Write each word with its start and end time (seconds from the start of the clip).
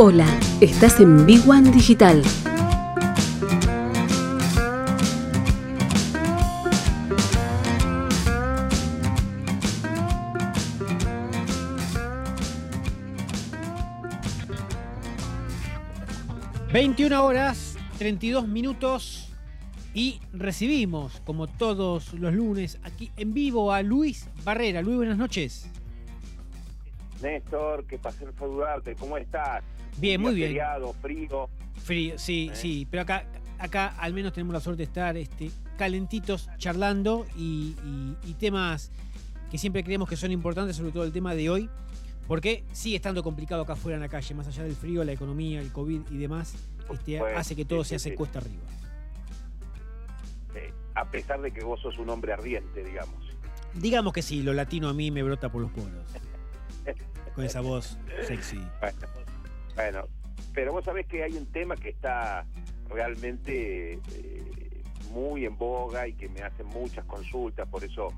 Hola, 0.00 0.28
estás 0.60 1.00
en 1.00 1.26
Big 1.26 1.42
One 1.50 1.72
Digital. 1.72 2.22
...21 16.72 17.20
horas, 17.20 17.76
32 17.98 18.46
minutos... 18.46 19.32
...y 19.94 20.20
recibimos, 20.32 21.20
como 21.26 21.48
todos 21.48 22.14
los 22.14 22.32
lunes... 22.32 22.78
...aquí 22.84 23.10
en 23.16 23.34
vivo 23.34 23.72
a 23.72 23.82
Luis 23.82 24.28
Barrera. 24.44 24.80
Luis, 24.80 24.98
buenas 24.98 25.18
noches. 25.18 25.68
Néstor, 27.22 27.84
qué 27.86 27.98
placer 27.98 28.32
saludarte. 28.38 28.94
¿Cómo 28.94 29.16
estás? 29.16 29.62
Bien, 29.98 30.20
muy 30.20 30.34
bien. 30.34 30.48
Feriado, 30.48 30.92
frío. 30.94 31.48
Frío, 31.82 32.18
sí, 32.18 32.50
¿Eh? 32.52 32.56
sí. 32.56 32.86
Pero 32.90 33.02
acá, 33.02 33.24
acá 33.58 33.88
al 33.98 34.14
menos 34.14 34.32
tenemos 34.32 34.54
la 34.54 34.60
suerte 34.60 34.78
de 34.78 34.84
estar 34.84 35.16
este, 35.16 35.50
calentitos 35.76 36.48
charlando 36.58 37.26
y, 37.36 37.74
y- 37.84 38.16
y 38.30 38.34
temas 38.34 38.90
que 39.50 39.58
siempre 39.58 39.82
creemos 39.82 40.08
que 40.08 40.16
son 40.16 40.30
importantes, 40.30 40.76
sobre 40.76 40.92
todo 40.92 41.04
el 41.04 41.12
tema 41.12 41.34
de 41.34 41.48
hoy, 41.50 41.70
porque 42.26 42.64
sigue 42.72 42.96
estando 42.96 43.22
complicado 43.22 43.62
acá 43.62 43.72
afuera 43.72 43.96
en 43.96 44.02
la 44.02 44.08
calle, 44.08 44.34
más 44.34 44.46
allá 44.46 44.62
del 44.64 44.76
frío, 44.76 45.02
la 45.04 45.12
economía, 45.12 45.60
el 45.60 45.72
COVID 45.72 46.02
y 46.10 46.18
demás, 46.18 46.54
este, 46.92 47.14
supuesto, 47.16 47.38
hace 47.38 47.56
que 47.56 47.64
todo 47.64 47.82
sí, 47.82 47.88
se 47.90 47.96
hace 47.96 48.10
sí. 48.10 48.16
cuesta 48.16 48.40
arriba. 48.40 48.62
eh, 50.54 50.72
a 50.94 51.04
pesar 51.10 51.40
de 51.40 51.50
que 51.50 51.64
vos 51.64 51.80
sos 51.80 51.96
un 51.98 52.10
hombre 52.10 52.32
ardiente, 52.32 52.84
digamos. 52.84 53.16
Digamos 53.74 54.12
que 54.12 54.22
sí, 54.22 54.42
lo 54.42 54.52
latino 54.52 54.88
a 54.88 54.92
mí 54.94 55.10
me 55.10 55.22
brota 55.22 55.50
por 55.50 55.62
los 55.62 55.70
poros. 55.70 56.04
Con 57.34 57.44
esa 57.44 57.60
voz 57.60 57.98
sexy. 58.26 58.60
Bueno, 58.80 58.98
bueno, 59.74 60.08
pero 60.54 60.72
vos 60.72 60.84
sabés 60.84 61.06
que 61.06 61.22
hay 61.22 61.34
un 61.34 61.46
tema 61.46 61.76
que 61.76 61.90
está 61.90 62.44
realmente 62.88 63.94
eh, 63.94 64.82
muy 65.12 65.44
en 65.44 65.56
boga 65.56 66.08
y 66.08 66.14
que 66.14 66.28
me 66.28 66.42
hacen 66.42 66.66
muchas 66.66 67.04
consultas, 67.04 67.68
por 67.68 67.84
eso 67.84 68.08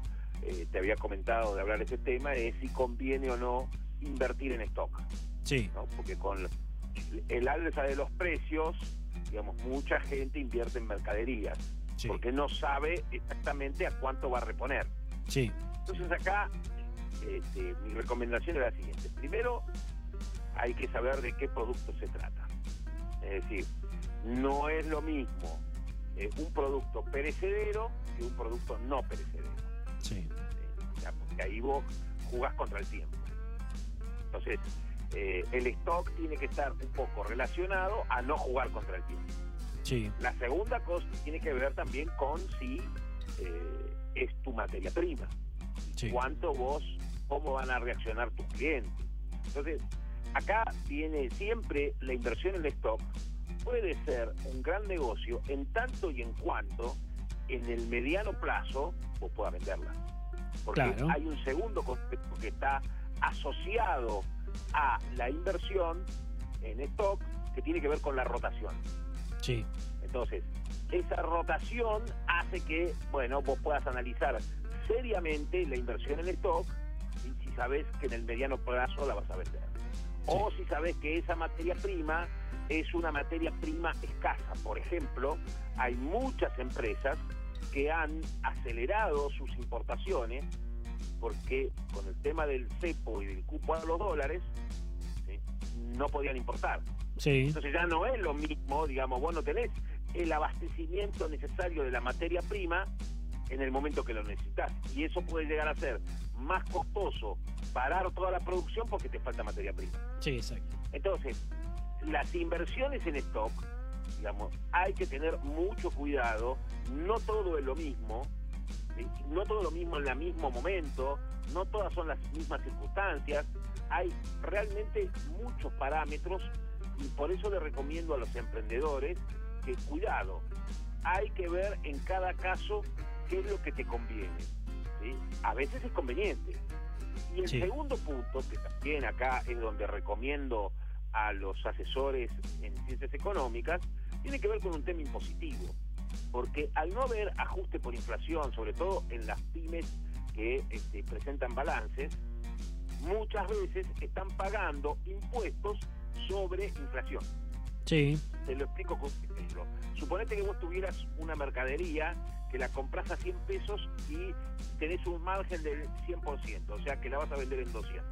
eh, 0.42 0.66
te 0.70 0.78
había 0.78 0.96
comentado 0.96 1.54
de 1.54 1.60
hablar 1.60 1.78
de 1.78 1.84
ese 1.84 1.98
tema, 1.98 2.34
es 2.34 2.54
si 2.60 2.68
conviene 2.68 3.30
o 3.30 3.36
no 3.36 3.68
invertir 4.00 4.52
en 4.52 4.62
stock. 4.62 4.90
Sí, 5.42 5.70
¿no? 5.74 5.84
Porque 5.96 6.16
con 6.16 6.48
el 7.28 7.48
alza 7.48 7.82
de 7.82 7.96
los 7.96 8.10
precios, 8.12 8.76
digamos, 9.30 9.56
mucha 9.62 10.00
gente 10.00 10.38
invierte 10.38 10.78
en 10.78 10.86
mercaderías, 10.86 11.58
sí, 11.96 12.08
porque 12.08 12.32
no 12.32 12.48
sabe 12.48 13.04
exactamente 13.10 13.86
a 13.86 13.90
cuánto 13.90 14.30
va 14.30 14.38
a 14.38 14.44
reponer. 14.44 14.86
sí. 15.28 15.52
Entonces 15.80 16.12
acá 16.12 16.50
este, 17.26 17.74
mi 17.84 17.94
recomendación 17.94 18.56
es 18.56 18.62
la 18.62 18.72
siguiente. 18.72 19.08
Primero, 19.10 19.62
hay 20.54 20.74
que 20.74 20.88
saber 20.88 21.20
de 21.20 21.32
qué 21.32 21.48
producto 21.48 21.92
se 21.98 22.06
trata. 22.08 22.48
Es 23.22 23.42
decir, 23.42 23.66
no 24.24 24.68
es 24.68 24.86
lo 24.86 25.02
mismo 25.02 25.60
eh, 26.16 26.30
un 26.38 26.52
producto 26.52 27.02
perecedero 27.04 27.90
que 28.16 28.24
un 28.24 28.34
producto 28.34 28.78
no 28.86 29.02
perecedero. 29.02 29.50
sí. 30.00 30.16
Eh, 30.16 30.30
ya, 31.02 31.12
porque 31.12 31.42
ahí 31.42 31.60
vos 31.60 31.82
jugás 32.30 32.52
contra 32.54 32.78
el 32.78 32.86
tiempo. 32.86 33.16
Entonces, 34.26 34.60
eh, 35.14 35.42
el 35.52 35.66
stock 35.66 36.14
tiene 36.16 36.36
que 36.36 36.44
estar 36.44 36.72
un 36.72 36.92
poco 36.92 37.24
relacionado 37.24 38.04
a 38.10 38.20
no 38.22 38.36
jugar 38.36 38.70
contra 38.70 38.96
el 38.96 39.02
tiempo. 39.04 39.32
sí. 39.82 40.12
La 40.20 40.32
segunda 40.34 40.78
cosa 40.80 41.06
tiene 41.24 41.40
que 41.40 41.52
ver 41.52 41.74
también 41.74 42.08
con 42.18 42.38
si 42.58 42.80
eh, 43.38 43.94
es 44.14 44.42
tu 44.42 44.52
materia 44.52 44.90
prima 44.90 45.26
sí. 45.96 46.10
cuánto 46.10 46.54
vos, 46.54 46.82
cómo 47.30 47.52
van 47.54 47.70
a 47.70 47.78
reaccionar 47.78 48.30
tus 48.32 48.44
clientes. 48.48 48.92
Entonces, 49.46 49.80
acá 50.34 50.64
viene 50.88 51.30
siempre 51.30 51.94
la 52.00 52.12
inversión 52.12 52.56
en 52.56 52.66
stock, 52.66 53.00
puede 53.64 53.94
ser 54.04 54.32
un 54.52 54.62
gran 54.62 54.86
negocio 54.88 55.40
en 55.48 55.64
tanto 55.72 56.10
y 56.10 56.22
en 56.22 56.32
cuanto 56.34 56.94
en 57.48 57.64
el 57.70 57.86
mediano 57.86 58.32
plazo 58.32 58.92
vos 59.20 59.30
puedas 59.34 59.52
venderla. 59.54 59.92
Porque 60.64 60.82
Claro. 60.82 61.08
hay 61.10 61.24
un 61.24 61.42
segundo 61.44 61.82
concepto 61.82 62.34
que 62.40 62.48
está 62.48 62.82
asociado 63.20 64.22
a 64.74 64.98
la 65.16 65.30
inversión 65.30 66.04
en 66.62 66.80
stock 66.80 67.20
que 67.54 67.62
tiene 67.62 67.80
que 67.80 67.88
ver 67.88 68.00
con 68.00 68.16
la 68.16 68.24
rotación. 68.24 68.74
Sí, 69.40 69.64
Entonces, 70.02 70.42
esa 70.90 71.22
rotación 71.22 72.02
hace 72.26 72.60
que, 72.64 72.92
bueno, 73.12 73.40
vos 73.42 73.56
puedas 73.60 73.86
analizar 73.86 74.36
seriamente 74.88 75.64
la 75.68 75.76
inversión 75.76 76.18
en 76.18 76.28
stock 76.30 76.66
si 77.50 77.56
sabes 77.56 77.86
que 78.00 78.06
en 78.06 78.12
el 78.12 78.24
mediano 78.24 78.56
plazo 78.58 79.06
la 79.06 79.14
vas 79.14 79.30
a 79.30 79.36
vender. 79.36 79.62
O 80.26 80.50
si 80.56 80.64
sabes 80.64 80.96
que 80.96 81.18
esa 81.18 81.34
materia 81.34 81.74
prima 81.74 82.28
es 82.68 82.92
una 82.94 83.10
materia 83.10 83.52
prima 83.60 83.92
escasa. 84.02 84.52
Por 84.62 84.78
ejemplo, 84.78 85.38
hay 85.76 85.94
muchas 85.96 86.56
empresas 86.58 87.18
que 87.72 87.90
han 87.90 88.20
acelerado 88.42 89.30
sus 89.30 89.50
importaciones 89.56 90.44
porque 91.20 91.70
con 91.92 92.06
el 92.06 92.14
tema 92.22 92.46
del 92.46 92.68
cepo 92.80 93.22
y 93.22 93.26
del 93.26 93.44
cupo 93.44 93.74
a 93.74 93.84
los 93.84 93.98
dólares 93.98 94.42
¿sí? 95.26 95.38
no 95.96 96.06
podían 96.08 96.36
importar. 96.36 96.80
sí, 97.18 97.46
Entonces 97.48 97.72
ya 97.72 97.86
no 97.86 98.06
es 98.06 98.18
lo 98.20 98.32
mismo, 98.32 98.86
digamos, 98.86 99.20
vos 99.20 99.34
no 99.34 99.42
tenés 99.42 99.70
el 100.14 100.32
abastecimiento 100.32 101.28
necesario 101.28 101.82
de 101.82 101.90
la 101.90 102.00
materia 102.00 102.40
prima 102.42 102.86
en 103.50 103.60
el 103.60 103.70
momento 103.70 104.04
que 104.04 104.14
lo 104.14 104.22
necesitas. 104.22 104.72
Y 104.94 105.04
eso 105.04 105.20
puede 105.22 105.46
llegar 105.46 105.68
a 105.68 105.74
ser 105.74 106.00
más 106.40 106.64
costoso 106.70 107.38
parar 107.72 108.10
toda 108.12 108.30
la 108.30 108.40
producción 108.40 108.86
porque 108.88 109.08
te 109.08 109.18
falta 109.20 109.42
materia 109.42 109.72
prima. 109.72 109.92
sí, 110.20 110.36
exacto. 110.36 110.76
Entonces, 110.92 111.46
las 112.02 112.34
inversiones 112.34 113.06
en 113.06 113.16
stock, 113.16 113.52
digamos, 114.18 114.52
hay 114.72 114.92
que 114.92 115.06
tener 115.06 115.38
mucho 115.38 115.90
cuidado, 115.90 116.56
no 116.92 117.20
todo 117.20 117.58
es 117.58 117.64
lo 117.64 117.76
mismo, 117.76 118.22
¿sí? 118.96 119.06
no 119.28 119.44
todo 119.44 119.62
lo 119.62 119.70
mismo 119.70 119.98
en 119.98 120.08
el 120.08 120.16
mismo 120.16 120.50
momento, 120.50 121.18
no 121.52 121.64
todas 121.66 121.92
son 121.94 122.08
las 122.08 122.18
mismas 122.32 122.62
circunstancias, 122.62 123.46
hay 123.90 124.12
realmente 124.42 125.10
muchos 125.42 125.72
parámetros 125.74 126.42
y 126.98 127.04
por 127.08 127.30
eso 127.30 127.50
le 127.50 127.58
recomiendo 127.58 128.14
a 128.14 128.18
los 128.18 128.34
emprendedores 128.34 129.18
que 129.64 129.74
cuidado, 129.74 130.40
hay 131.04 131.30
que 131.30 131.48
ver 131.48 131.78
en 131.82 131.98
cada 132.00 132.32
caso 132.34 132.82
qué 133.28 133.40
es 133.40 133.50
lo 133.50 133.60
que 133.62 133.72
te 133.72 133.84
conviene. 133.84 134.36
¿Sí? 135.02 135.14
A 135.42 135.54
veces 135.54 135.82
es 135.84 135.92
conveniente. 135.92 136.56
Y 137.34 137.40
el 137.40 137.48
Sí. 137.48 137.60
segundo 137.60 137.96
punto, 137.96 138.40
que 138.48 138.56
también 138.56 139.04
acá 139.04 139.42
es 139.46 139.58
donde 139.60 139.86
recomiendo 139.86 140.72
a 141.12 141.32
los 141.32 141.64
asesores 141.66 142.30
en 142.62 142.76
ciencias 142.86 143.12
económicas, 143.14 143.80
tiene 144.22 144.38
que 144.40 144.48
ver 144.48 144.60
con 144.60 144.74
un 144.74 144.84
tema 144.84 145.00
impositivo. 145.02 145.64
Porque 146.32 146.70
al 146.74 146.90
no 146.90 147.02
haber 147.02 147.32
ajuste 147.38 147.78
por 147.80 147.94
inflación, 147.94 148.52
sobre 148.52 148.72
todo 148.72 149.04
en 149.10 149.26
las 149.26 149.40
pymes 149.52 149.86
que 150.34 150.64
este, 150.70 151.02
presentan 151.04 151.54
balances, 151.54 152.16
muchas 153.02 153.48
veces 153.48 153.86
están 154.00 154.28
pagando 154.36 154.98
impuestos 155.06 155.78
sobre 156.28 156.66
inflación. 156.66 157.22
Sí, 157.86 158.20
Te 158.46 158.54
lo 158.54 158.64
explico 158.64 158.96
con 158.98 159.10
un 159.10 159.36
ejemplo. 159.36 159.66
Suponete 159.96 160.36
que 160.36 160.42
vos 160.42 160.58
tuvieras 160.60 161.06
una 161.18 161.34
mercadería 161.34 162.14
que 162.50 162.58
la 162.58 162.68
compras 162.68 163.10
a 163.10 163.16
100 163.16 163.36
pesos 163.46 163.88
y 164.08 164.34
tenés 164.78 165.04
un 165.06 165.22
margen 165.22 165.62
del 165.62 165.88
100%, 166.06 166.70
o 166.70 166.82
sea 166.82 167.00
que 167.00 167.08
la 167.08 167.18
vas 167.18 167.30
a 167.32 167.36
vender 167.36 167.60
en 167.60 167.72
200. 167.72 168.04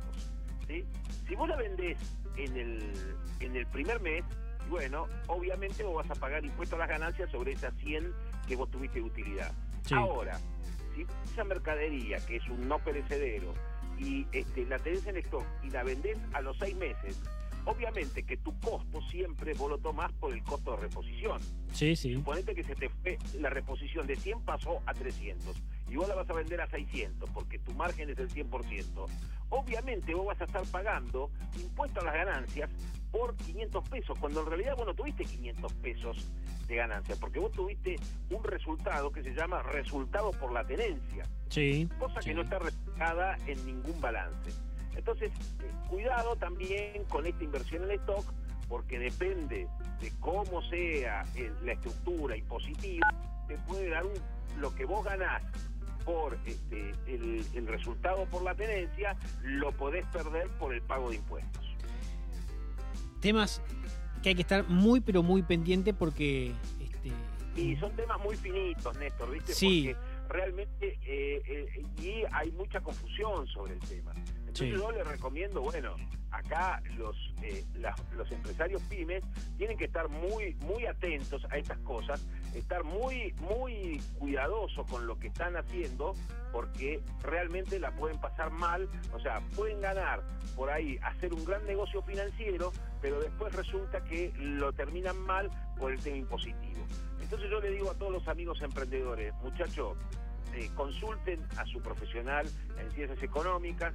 ¿sí? 0.67 0.85
Si 1.27 1.35
vos 1.35 1.49
la 1.49 1.57
vendés 1.57 1.99
en 2.37 2.57
el, 2.57 3.17
en 3.41 3.57
el 3.57 3.67
primer 3.67 4.01
mes, 4.01 4.25
bueno, 4.69 5.07
obviamente 5.27 5.83
vos 5.83 6.07
vas 6.07 6.17
a 6.17 6.21
pagar 6.21 6.45
impuestos 6.45 6.77
a 6.77 6.81
las 6.81 6.89
ganancias 6.89 7.31
sobre 7.31 7.53
esas 7.53 7.75
100 7.77 8.13
que 8.47 8.57
vos 8.57 8.71
tuviste 8.71 9.01
de 9.01 9.07
utilidad. 9.07 9.53
sí. 9.83 9.95
Ahora, 9.95 10.39
si 10.95 11.07
esa 11.33 11.45
mercadería, 11.45 12.19
que 12.27 12.37
es 12.37 12.49
un 12.49 12.69
no 12.69 12.79
perecedero, 12.79 13.55
y 13.99 14.27
este, 14.33 14.65
la 14.67 14.79
tenés 14.79 15.07
en 15.07 15.17
stock 15.19 15.45
y 15.63 15.71
la 15.71 15.83
vendés 15.83 16.19
a 16.33 16.41
los 16.41 16.57
seis 16.59 16.77
meses, 16.77 17.21
obviamente 17.69 18.23
que 18.25 18.37
tu 18.39 18.59
costo 18.61 19.01
siempre 19.11 19.53
vos 19.55 19.71
lo 19.71 19.79
tomás 19.79 20.11
por 20.15 20.33
el 20.33 20.43
costo 20.43 20.73
de 20.73 20.79
reposición. 20.79 21.41
Sí, 21.73 21.95
sí. 21.95 22.15
Suponete 22.15 22.55
que 22.55 22.65
se 22.65 22.75
te 22.75 22.89
fue 22.89 23.19
la 23.39 23.51
reposición 23.51 24.07
de 24.07 24.17
100 24.17 24.41
pasó 24.41 24.81
a 24.87 24.95
300 24.95 25.55
y 25.91 25.97
vos 25.97 26.09
la 26.09 26.15
vas 26.15 26.29
a 26.31 26.33
vender 26.33 26.61
a 26.61 26.69
600 26.69 27.29
porque 27.31 27.59
tu 27.59 27.73
margen 27.75 28.09
es 28.11 28.19
el 28.19 28.29
100%. 28.31 29.07
Obviamente 29.51 30.15
vos 30.15 30.27
vas 30.27 30.41
a 30.41 30.45
estar 30.45 30.63
pagando 30.67 31.31
impuesto 31.61 32.01
a 32.01 32.05
las 32.05 32.15
ganancias 32.15 32.71
por 33.11 33.35
500 33.37 33.89
pesos, 33.89 34.19
cuando 34.19 34.41
en 34.41 34.47
realidad 34.47 34.75
vos 34.77 34.87
no 34.87 34.95
tuviste 34.95 35.25
500 35.25 35.73
pesos 35.75 36.31
de 36.67 36.77
ganancia, 36.77 37.17
porque 37.19 37.39
vos 37.39 37.51
tuviste 37.53 37.97
un 38.31 38.45
resultado 38.45 39.11
que 39.11 39.23
se 39.23 39.35
llama 39.35 39.63
resultado 39.63 40.31
por 40.33 40.53
la 40.53 40.67
tenencia 40.67 41.25
Sí. 41.49 41.89
cosa 41.99 42.21
sí. 42.21 42.29
que 42.29 42.35
no 42.35 42.43
está 42.43 42.59
reflejada 42.59 43.39
en 43.47 43.65
ningún 43.65 43.99
balance. 44.01 44.53
Entonces, 44.99 45.31
eh, 45.63 45.71
cuidado 45.89 46.35
también 46.37 47.05
con 47.09 47.25
esta 47.25 47.43
inversión 47.45 47.85
en 47.85 47.93
stock, 47.93 48.25
porque 48.69 48.99
depende 48.99 49.67
de 50.01 50.13
cómo 50.21 50.61
sea 50.69 51.25
el- 51.37 51.55
la 51.65 51.73
estructura 51.73 52.37
impositiva, 52.37 53.09
te 53.47 53.57
puede 53.59 53.89
dar 53.89 54.05
un- 54.05 54.61
lo 54.61 54.75
que 54.75 54.85
vos 54.85 55.05
ganás 55.05 55.43
por 56.05 56.37
este, 56.47 56.91
el, 57.07 57.45
el 57.55 57.67
resultado 57.69 58.25
por 58.27 58.43
la 58.43 58.55
tenencia, 58.55 59.17
lo 59.43 59.73
podés 59.73 60.05
perder 60.07 60.49
por 60.59 60.75
el 60.75 60.83
pago 60.83 61.11
de 61.11 61.17
impuestos. 61.17 61.65
temas 63.21 63.61
que 64.23 64.29
hay 64.31 64.35
que 64.37 64.43
estar 64.43 64.65
muy, 64.69 65.01
pero 65.01 65.23
muy 65.25 65.43
pendiente 65.43 65.93
porque... 65.93 66.53
Este, 66.81 67.11
y 67.61 67.75
son 67.77 67.91
temas 67.97 68.19
muy 68.21 68.37
finitos, 68.37 68.97
Néstor, 68.97 69.31
¿viste? 69.33 69.53
Sí. 69.55 69.93
Porque 69.93 70.33
realmente 70.33 70.99
eh, 71.05 71.43
eh, 71.47 71.83
y 72.01 72.23
hay 72.33 72.53
mucha 72.53 72.81
confusión 72.81 73.47
sobre 73.49 73.73
el 73.75 73.81
tema. 73.81 74.13
Yo 74.67 74.91
le 74.91 75.05
recomiendo, 75.05 75.63
bueno, 75.63 75.95
acá 76.31 76.83
los, 76.97 77.17
eh, 77.43 77.65
los 78.17 78.31
empresarios 78.31 78.83
pymes 78.83 79.23
tienen 79.57 79.77
que 79.77 79.85
estar 79.87 80.09
muy, 80.09 80.55
muy 80.67 80.87
atentos 80.87 81.45
a 81.51 81.57
estas 81.57 81.79
cosas, 81.79 82.27
estar 82.55 82.85
muy, 82.85 83.33
muy 83.41 84.01
cuidadosos 84.19 84.87
con 84.91 85.07
lo 85.07 85.19
que 85.19 85.29
están 85.29 85.57
haciendo, 85.57 86.15
porque 86.53 87.01
realmente 87.23 87.79
la 87.79 87.93
pueden 87.93 88.21
pasar 88.21 88.51
mal, 88.51 88.89
o 89.13 89.21
sea, 89.21 89.41
pueden 89.55 89.81
ganar 89.81 90.23
por 90.57 90.71
ahí, 90.71 90.99
hacer 91.03 91.33
un 91.33 91.45
gran 91.45 91.65
negocio 91.67 92.03
financiero, 92.03 92.73
pero 93.01 93.21
después 93.21 93.55
resulta 93.55 94.03
que 94.05 94.33
lo 94.37 94.73
terminan 94.73 95.19
mal 95.21 95.51
por 95.79 95.93
el 95.93 96.01
tema 96.01 96.17
impositivo. 96.17 96.85
Entonces 97.21 97.51
yo 97.51 97.61
le 97.61 97.71
digo 97.71 97.91
a 97.91 97.95
todos 97.95 98.13
los 98.13 98.29
amigos 98.29 98.61
emprendedores, 98.63 99.35
muchachos, 99.43 99.97
eh, 100.55 100.71
consulten 100.75 101.45
a 101.57 101.67
su 101.67 101.81
profesional 101.81 102.47
en 102.79 102.91
ciencias 102.93 103.23
económicas, 103.23 103.95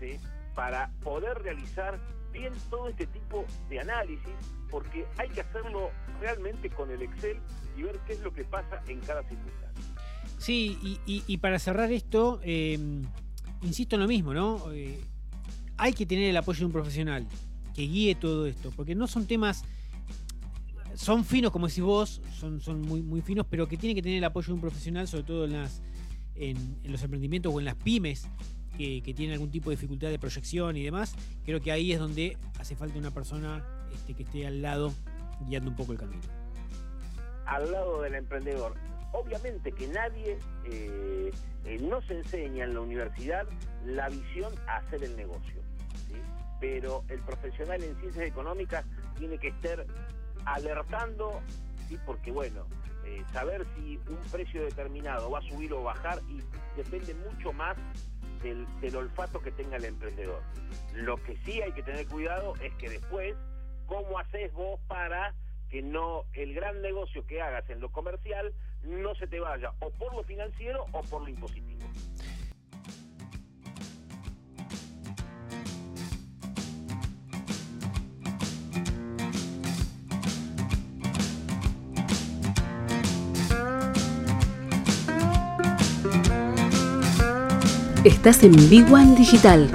¿sí? 0.00 0.18
para 0.54 0.90
poder 1.02 1.38
realizar 1.38 1.98
bien 2.32 2.52
todo 2.70 2.88
este 2.88 3.06
tipo 3.06 3.44
de 3.68 3.80
análisis, 3.80 4.34
porque 4.70 5.06
hay 5.16 5.28
que 5.28 5.40
hacerlo 5.40 5.90
realmente 6.20 6.68
con 6.70 6.90
el 6.90 7.02
Excel 7.02 7.38
y 7.76 7.82
ver 7.82 7.98
qué 8.06 8.14
es 8.14 8.20
lo 8.20 8.32
que 8.32 8.44
pasa 8.44 8.82
en 8.88 9.00
cada 9.00 9.22
circunstancia. 9.22 9.84
Sí, 10.38 11.00
y, 11.06 11.36
para 11.38 11.58
cerrar 11.58 11.90
esto, 11.90 12.40
em, 12.42 13.02
insisto 13.62 13.96
en 13.96 14.02
lo 14.02 14.08
mismo, 14.08 14.34
¿no? 14.34 14.72
Eh, 14.72 15.00
hay 15.76 15.92
que 15.92 16.06
tener 16.06 16.30
el 16.30 16.36
apoyo 16.36 16.60
de 16.60 16.66
un 16.66 16.72
profesional 16.72 17.26
que 17.74 17.82
guíe 17.82 18.14
todo 18.14 18.46
esto, 18.46 18.72
porque 18.76 18.94
no 18.94 19.06
son 19.06 19.26
temas, 19.26 19.64
son 20.98 21.24
finos, 21.24 21.52
como 21.52 21.68
decís 21.68 21.84
vos, 21.84 22.20
son, 22.40 22.60
son 22.60 22.80
muy, 22.82 23.02
muy 23.02 23.22
finos, 23.22 23.46
pero 23.48 23.68
que 23.68 23.76
tiene 23.76 23.94
que 23.94 24.02
tener 24.02 24.18
el 24.18 24.24
apoyo 24.24 24.48
de 24.48 24.54
un 24.54 24.60
profesional, 24.60 25.06
sobre 25.06 25.22
todo 25.22 25.44
en, 25.44 25.52
los 26.82 27.02
emprendimientos 27.02 27.54
o 27.54 27.60
en 27.60 27.66
las 27.66 27.76
pymes, 27.76 28.26
que, 28.76 29.00
tiene 29.14 29.34
algún 29.34 29.48
tipo 29.48 29.70
de 29.70 29.76
dificultad 29.76 30.08
de 30.08 30.18
proyección 30.18 30.76
y 30.76 30.82
demás, 30.82 31.14
creo 31.44 31.60
que 31.60 31.70
ahí 31.70 31.92
es 31.92 32.00
donde 32.00 32.36
hace 32.58 32.74
falta 32.74 32.98
una 32.98 33.12
persona 33.12 33.64
este, 33.94 34.14
que 34.14 34.24
esté 34.24 34.44
al 34.44 34.60
lado 34.60 34.92
guiando 35.46 35.70
un 35.70 35.76
poco 35.76 35.92
el 35.92 35.98
camino. 35.98 36.22
Al 37.46 37.70
lado 37.70 38.02
del 38.02 38.16
emprendedor. 38.16 38.74
Obviamente 39.12 39.70
que 39.70 39.86
nadie 39.86 40.36
eh, 40.64 41.30
eh, 41.64 41.78
no 41.80 42.02
se 42.02 42.14
enseña 42.14 42.64
en 42.64 42.74
la 42.74 42.80
universidad 42.80 43.46
la 43.86 44.08
visión 44.08 44.52
a 44.66 44.78
hacer 44.78 45.04
el 45.04 45.16
negocio, 45.16 45.62
pero 46.60 47.04
el 47.08 47.20
profesional 47.20 47.82
en 47.84 47.96
ciencias 48.00 48.26
económicas 48.26 48.84
tiene 49.16 49.38
que 49.38 49.48
estar 49.48 49.86
alertando, 50.54 51.40
¿sí? 51.88 51.98
porque 52.04 52.30
bueno, 52.30 52.66
eh, 53.04 53.24
saber 53.32 53.66
si 53.74 53.96
un 54.08 54.18
precio 54.30 54.62
determinado 54.64 55.30
va 55.30 55.38
a 55.38 55.42
subir 55.42 55.72
o 55.72 55.82
bajar 55.82 56.20
y 56.28 56.42
depende 56.76 57.14
mucho 57.14 57.52
más 57.52 57.76
del, 58.42 58.96
olfato 58.96 59.40
que 59.40 59.50
tenga 59.50 59.76
el 59.76 59.84
emprendedor. 59.84 60.42
Lo 60.94 61.16
que 61.16 61.36
sí 61.38 61.60
hay 61.62 61.72
que 61.72 61.82
tener 61.82 62.06
cuidado 62.06 62.54
es 62.62 62.72
que 62.74 62.88
después, 62.88 63.34
¿cómo 63.86 64.18
haces 64.18 64.52
vos 64.52 64.78
para 64.86 65.34
que 65.70 65.82
no 65.82 66.24
el 66.34 66.54
gran 66.54 66.80
negocio 66.82 67.26
que 67.26 67.40
hagas 67.42 67.68
en 67.70 67.80
lo 67.80 67.90
comercial 67.90 68.54
no 68.82 69.14
se 69.16 69.26
te 69.26 69.40
vaya 69.40 69.72
o 69.80 69.90
por 69.90 70.14
lo 70.14 70.22
financiero 70.22 70.86
o 70.92 71.02
por 71.02 71.22
lo 71.22 71.28
impositivo? 71.28 71.87
Estás 88.04 88.44
en 88.44 88.52
Big 88.70 88.86
One 88.92 89.16
Digital. 89.16 89.68